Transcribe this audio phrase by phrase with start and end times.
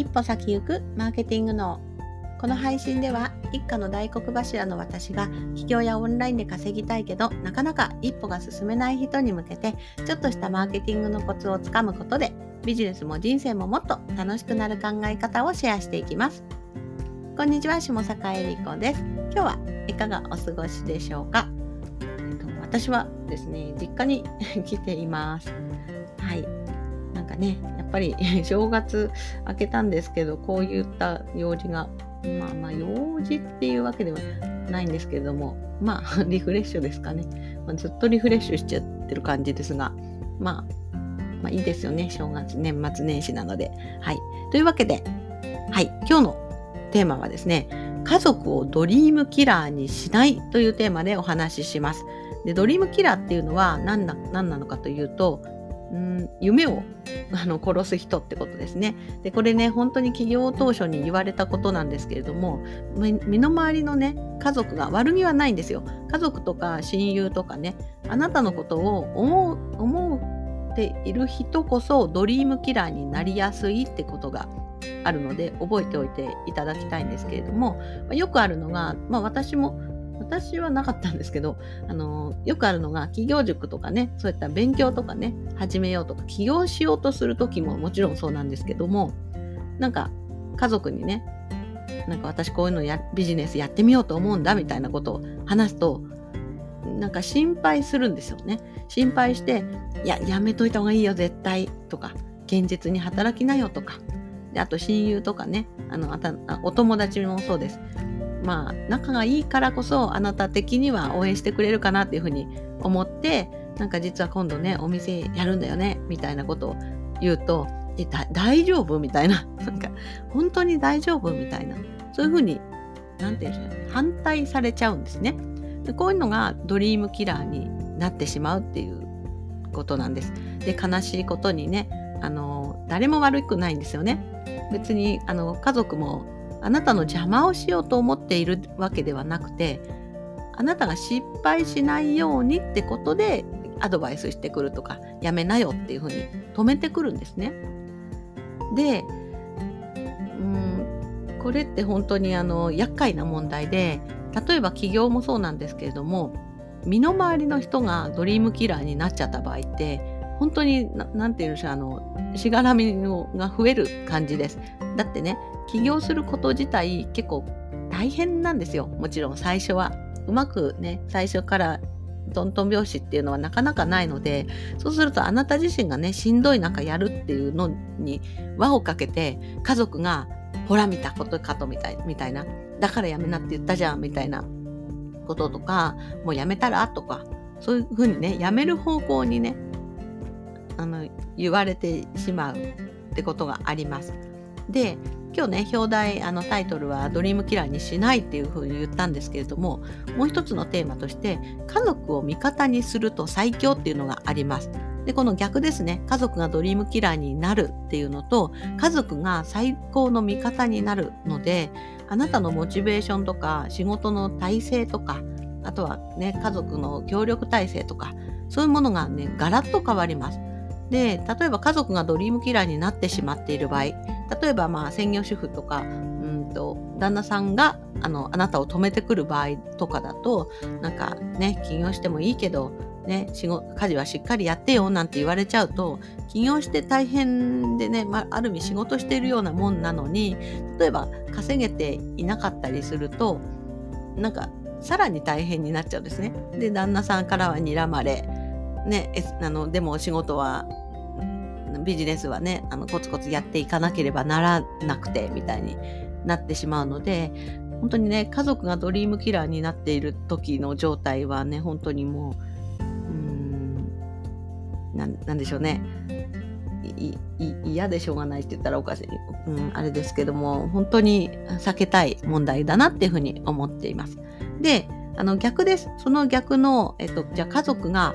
[0.00, 1.78] 一歩先行くマーケティングの
[2.40, 9.74] この配信では一家の大黒柱の私が起業やオンラインで稼ぎたいけどなかなか一歩が進めない人に向けて
[10.06, 12.32] ちょっとしたマーケティングのコツをつかむことで
[12.64, 16.42] ビジネスも人生ももっと楽しくなる考え方をシェアしていきます。
[17.36, 19.00] こんにちは下坂恵理子です。
[19.00, 21.46] 今日はいかがお過ごしでしょうか、
[22.00, 24.24] えっと、私はですね実家に
[24.64, 25.52] 来ています。
[26.18, 26.46] はい。
[27.12, 27.58] なんかね
[27.90, 29.10] っぱり 正月
[29.46, 31.88] 明けたんですけどこういった用事が
[32.38, 34.18] まあまあ用事っていうわけでは
[34.70, 37.24] ないんですけれどもまあ リフレッシュですかね、
[37.66, 39.92] まあ、ずっとリフレッシュしちゃってる感じですが
[40.38, 40.80] まあ
[41.42, 42.10] まあいいですよね。
[42.10, 43.70] 正月年末年始なので。
[44.02, 44.18] はい。
[44.52, 45.02] というわけで
[45.70, 45.86] はい。
[46.06, 46.36] 今日の
[46.92, 47.66] テーマはですね
[48.04, 52.04] 家族をドリームキラーにしないというテーマでお話しします。
[52.44, 55.42] でドリームキラーっていうのは何な何なのかというと
[55.92, 56.82] うん夢を
[57.32, 58.94] あの殺す人ってことですね。
[59.22, 62.60] でこれね本当に起業当初に言われたことなんですけれども
[62.96, 65.82] 身の回りのね家族が悪気はないんですよ。
[66.10, 67.76] 家族とか親友とかね
[68.08, 74.48] あなたのことを思う思っている人こそドリームキラーになりやすいってことが
[75.04, 77.80] あるので覚えておいていただきたいんですけれども
[78.12, 79.80] よくあるのが、まあ、私も
[80.20, 89.12] 私はなかったんですけど、あのよくあるのが企業塾とかね、そういった勉強とかね、始めようとか、起業しようとする時ももちろんそうなんですけども、
[89.78, 90.10] なんか
[90.56, 91.24] 家族にね、
[92.06, 96.02] なんか私こういうのやビジネスやってみようと思うんだみたいなことを話すと、
[96.98, 98.60] なんか心配するんですよね。
[98.88, 99.64] 心配して、
[100.04, 102.12] いや、やめといた方がいいよ、絶対とか、
[102.46, 103.94] 現実に働きなよとか、
[104.52, 107.80] であと親友とかね、あのあたお友達もそうです。
[108.44, 112.46] まあ仲がいいからこそあなた的には応援してくれるかなっていうふうに
[112.80, 116.76] 思ってなんか実は今度ねお店やるんだよねみたいなことを
[117.20, 117.66] 言うと
[117.98, 118.98] え大丈夫？
[118.98, 119.44] みたいな。
[119.58, 119.90] なんか
[120.30, 121.32] 本当に大丈夫？
[121.32, 121.76] みたいな。
[122.12, 122.60] そういうふうに
[123.18, 125.36] 何て言うんでしょう反対されちゃうんですね。
[125.84, 129.06] でこういうのがドリームキラーになってしまうっていう
[129.72, 130.32] ことなんです。
[130.60, 131.88] で悲しいことにね
[132.22, 134.18] あの誰も悪くないんですよね。
[134.72, 136.24] 別にあの家族も
[136.62, 139.80] あなたの邪魔をしようと思っているわけではなくて
[140.56, 143.44] あなたが失敗しないようにってことで
[143.80, 147.52] アドバイスしてくるとかやめなよっていうふうに止めてくるんですね。
[148.76, 149.02] で
[150.38, 154.00] うんこれって本当にあの厄介な問題で
[154.46, 156.34] 例えば起業もそうなんですけれども
[156.84, 160.00] 身の回りの人がドリームキラーになっちゃった場合って
[160.38, 164.58] 本当に何て言うんでしょうあのしがらみが増える感じです。
[164.96, 165.36] だってね
[165.70, 167.44] 起業すること自体結構
[167.90, 169.92] 大変なんですよもちろん最初は。
[170.26, 171.80] うまくね最初から
[172.34, 174.46] トントン拍子っていうのはなかなかないので
[174.78, 178.20] そうするとあなた自身がねしんどい中やるっていうのに
[178.56, 180.28] 輪をかけて家族が
[180.68, 182.44] ほら見たことかとみたいみたいな
[182.78, 184.44] だからやめなって言ったじゃんみたいな
[185.26, 187.24] こととかもうやめたらとか
[187.60, 189.56] そういうふうにねやめる方向にね
[190.76, 194.14] あの言われてしまうってことがあります。
[194.68, 194.96] で
[195.32, 199.80] 今日ね表題あのタイトルは「ドリームキラーにしない」っていうふうに言ったんですけれども
[200.16, 204.70] もう一つのテーマとして家族を味方にすると最強っていうのがあります。
[205.06, 211.70] でこの逆ですね家族がドリームキラーになるっていうのと家族が最高の味方になるので
[212.08, 215.20] あなたのモチベーションとか仕事の体制とか
[215.64, 218.12] あとはね家族の協力体制とか
[218.48, 220.40] そういうものがねガラッと変わります。
[220.90, 223.84] で例えば家族がドリームキラーになってしまっている場合
[224.40, 232.72] 例えばまあ専業主婦とかうんと旦那さんがあのあなたを止めてくる場合とかだとなんかね起業してもいいけど
[233.06, 235.98] ね、仕事家事はしっかりやってよなんて言われちゃうと
[236.28, 240.36] 起業して大変でね、まあ、ある意味仕事しているようなもんなのに
[240.78, 243.40] 例えば稼げていなかったりすると
[244.16, 244.48] なんか
[244.80, 246.32] さらに大変になっちゃうんですね。
[246.52, 248.22] で旦那さんからは睨まれ、
[248.86, 250.66] ね、あのでも仕事は
[251.84, 255.76] ビジネスはねあのコツコツやっていかなければならなくてみたいに
[256.24, 257.32] なってしまうので
[257.80, 262.36] 本当にね家族がドリームキラーになっている時の状態はね本当にも
[262.80, 263.90] ううん
[264.94, 265.80] なんでしょうね。
[267.64, 269.08] 嫌でしょうがないって言ったらおかしい、
[269.46, 271.30] うん、あれですけども本当に
[271.60, 274.18] 避けたい問題だなっていうふうに思っています。
[274.60, 275.88] であの逆です。
[275.98, 278.14] その逆の、えっと、じゃあ家族が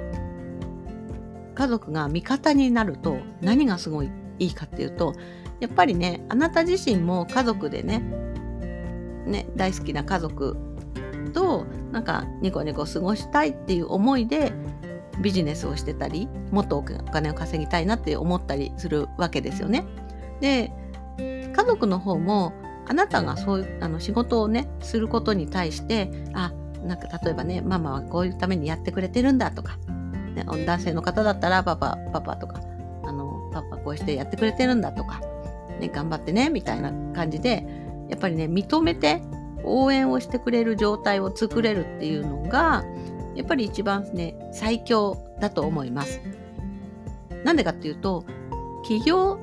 [1.55, 5.13] 家族が味方になると何がすごいいいかっていうと
[5.59, 7.99] やっぱりねあなた自身も家族でね
[9.25, 10.57] ね大好きな家族
[11.33, 14.53] となんかニコニコ過ごしたいっていう思いで
[15.21, 19.85] ビジネスをしてたりもっとお金を稼ぎたいなって思ったりするわけですよね。
[20.41, 20.71] で
[21.17, 22.53] 家族の方も
[22.87, 26.51] あなたがそういうあの仕事をねすることに対してあ
[26.83, 29.77] なんか例えばねママはこういうためにやってくれてるんだとか、
[30.35, 32.61] ね、男性の方だったらパパパパとか
[33.03, 35.21] あのパパこうしてやってくれてるんだとか、
[35.79, 37.65] ね、頑張ってねみたいな感じで
[38.09, 39.21] やっぱりね認めて
[39.63, 42.83] 応援をしてくれる状態を作れるっていうのが
[43.35, 46.21] やっぱり一番ね最強だと思います。
[47.43, 48.25] なんでかっていうと
[48.83, 49.39] 企業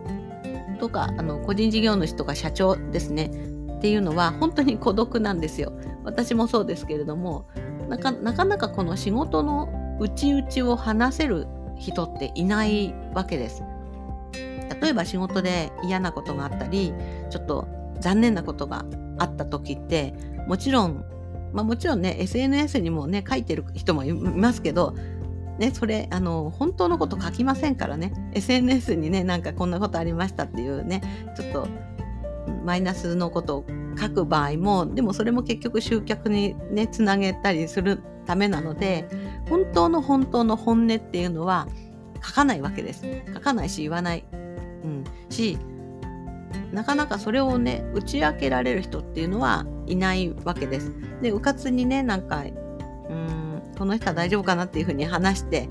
[0.78, 3.30] とかあの個人事業主とか社長ですね
[3.78, 5.72] っていうのは本当に孤独なんですよ。
[6.04, 7.46] 私もそうですけれども
[7.88, 11.46] なかなかこの仕事の内々を話せる
[11.78, 13.62] 人っていないわけです。
[14.80, 16.92] 例えば仕事で嫌なことがあったり
[17.30, 17.68] ちょっと
[18.00, 18.84] 残念なことが
[19.18, 20.14] あった時って
[20.48, 21.04] もちろん
[21.52, 24.94] まあもちろんね SNS にもね書いてる人もいますけど
[25.58, 31.02] ね、それあの本当のこと書きませんからね SNS にねなんかこんなことありましたっていうね
[31.36, 31.68] ちょっと
[32.64, 33.66] マイナスのことを
[34.00, 39.08] 書く場合もでもそれも結局集客にねつなげたりするためなので
[39.48, 41.66] 本当の本当の本音っていうのは
[42.24, 43.04] 書かないわけです。
[43.34, 44.36] 書かないし言わない、う
[44.86, 45.58] ん、し
[46.72, 50.92] なかなかそれをね打ち明けられる人っていうのはいないわけです。
[51.20, 55.68] でうかつにねなんかうんこの人は大丈夫かなっていうふうに話して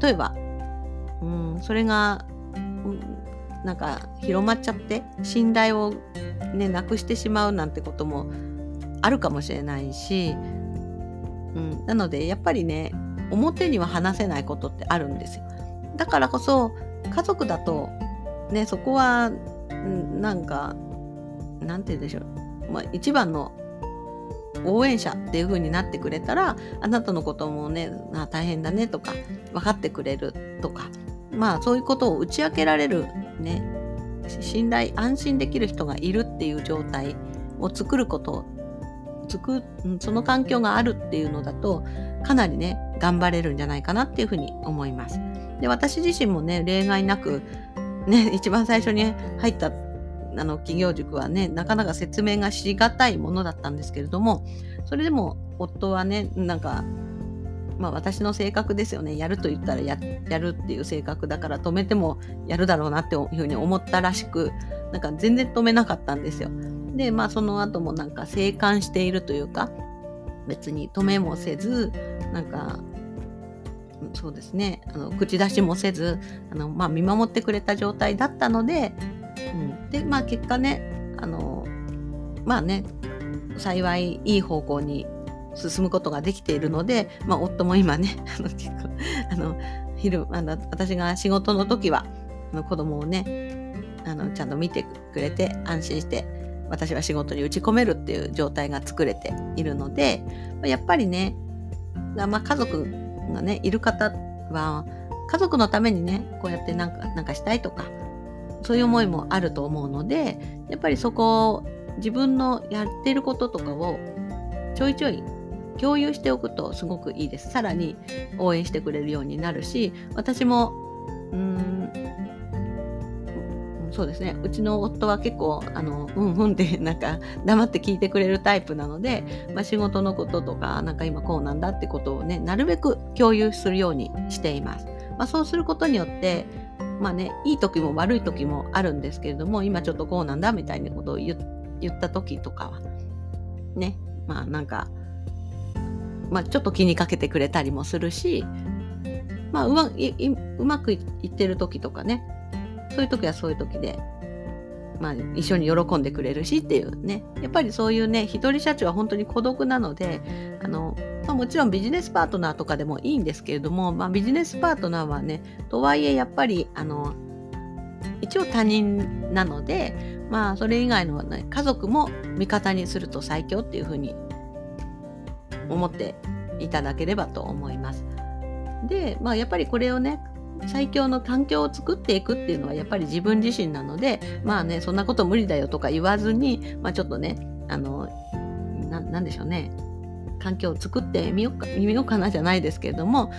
[0.00, 0.34] 例えば、
[1.22, 2.24] うん、それが、
[2.54, 3.00] うん、
[3.64, 5.94] なんか広まっちゃって信頼を
[6.54, 8.30] ねなくしてしまうなんてことも
[9.02, 10.34] あるかもしれないし、
[11.56, 12.92] うん、なのでやっぱりね
[13.30, 15.44] 表には話せないことってあるんですよ。
[15.96, 16.72] だからこそ
[17.10, 17.88] 家族だと
[18.50, 19.30] ねそこは
[20.20, 20.76] なんか
[21.60, 23.52] なんて言うんでしょう、まあ、一番の
[24.64, 29.12] 応援者っていう風になってくれたらあなたのこともねあ大変だねとか
[29.52, 30.90] 分かってくれるとか
[31.30, 33.06] まあそういうことを打ち明けられる
[33.40, 33.62] ね
[34.40, 37.16] 信頼安心できる人がいるっていう状態
[37.60, 38.44] を作ること
[39.28, 39.62] 作
[40.00, 41.84] その環境があるっていうのだと
[42.24, 45.20] かなりね頑張れるんじゃないかなっていうふうに思います。
[45.60, 47.42] で私自身もね例外なく
[48.06, 49.72] ね 一番最初に入った
[50.38, 54.44] あの企業塾はねなかなか説明がしがたいものだったんですけれども
[54.84, 56.84] それでも夫はねなんか
[57.78, 64.50] まあ私の性格ですよねやると言ったらやるっていう性格だから止めてもやるだろうなっていうふうに思ったらしく
[64.92, 66.50] なんか全然止めなかったんですよ。
[66.96, 69.70] でまあその後もなんか静観しているというか
[70.48, 71.92] 別に止めもせず
[72.32, 72.78] なんか
[74.12, 74.82] そうですね。
[74.92, 76.18] あの口出しもせず
[76.50, 78.92] あの、まあ、見守ってくれた状態だったので
[79.52, 81.66] うん、でまあ結果ねあの
[82.44, 82.84] まあね
[83.56, 85.06] 幸いいい方向に
[85.54, 88.90] 進むことができているので、まあ、夫も今ね あの結構
[89.30, 89.58] あの
[89.96, 92.04] 昼あの私が仕事の時は
[92.52, 96.26] あの子供をねあのちゃんと見てくれて安心して
[96.68, 100.22] 私は仕事に打ち込めるっていう状態が作れているので
[100.64, 101.34] やっぱりね、
[102.16, 102.90] まあ、家族
[103.32, 104.10] がねいる方
[104.50, 104.84] は
[105.28, 107.84] 家族のためにねこうやってなんかなんかしたいとか
[108.62, 111.66] そういう思いもあると思うのでやっぱりそこを
[111.98, 113.98] 自分のやってることとかを
[114.74, 115.22] ちょいちょい
[115.78, 117.50] 共有しておくとすごくいいです。
[117.50, 117.96] さらに
[118.38, 120.72] 応援してくれるようになるし私も
[121.32, 122.35] うーん
[123.96, 134.86] そうですねうちの夫は結構あのうんうんってなんか黙って聞いてくれるタイプなので、まあ、仕事のこととかなんか今こうなんだってことをねなるべく共有するようにしています。
[135.16, 136.44] まあ、そうすることによって
[137.00, 142.80] まあね、いい時も悪い時もあるんですけれども、今ちょっとこうなんだみたいなことを言った時とかは、
[143.74, 144.88] ね、まあなんか、
[146.30, 148.44] まあちょっと気にかけてくれたりもするし、
[149.52, 149.90] まあうま
[150.58, 152.22] うまくいってる時とかね、
[152.96, 153.98] そういう時はそういう時で、
[155.00, 160.22] まあ一緒に喜んでくれるしっていうね、やっぱりそういうね、一人社長は本当に孤独なので、
[160.64, 167.14] あの、まあ、もちろんビジネスパートナーとかでもいいんですけれども、まあ、ビジネスパートナーはねとはいえやっぱりあの
[168.22, 169.94] 一応他人なので、
[170.30, 174.14] まあ、それ以外の、ね、家族も味方にすると最強っていうふうに
[175.68, 176.14] 思って
[176.60, 178.06] いただければと思います。
[178.88, 180.20] で、まあ、やっぱりこれをね
[180.66, 187.36] 最強の環境を作っていくっていうのはやっぱり自分自身なのでまあねそんなこと無理だよとか言わずに、まあ、ちょっとね
[187.68, 188.08] あの
[189.10, 189.70] なんでしょうね
[190.38, 193.32] 環境を作ってみようかみようかなじゃないですけれども、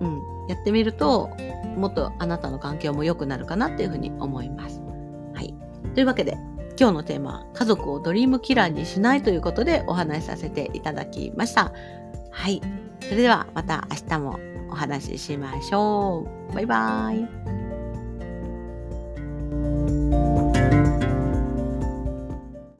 [0.00, 1.30] うん、やってみると
[1.76, 4.80] もっとあなたの環境も良くなるかなっていうふうに思います。
[5.34, 5.54] はい、
[5.94, 6.36] というわけで
[6.78, 11.72] 今日のテーマは家族をドリームキラーにしないということでお話しさせていただきました。
[12.30, 12.60] はい。
[13.00, 16.54] それではまた明日もお話ししましょう。
[16.54, 17.65] バイバイ。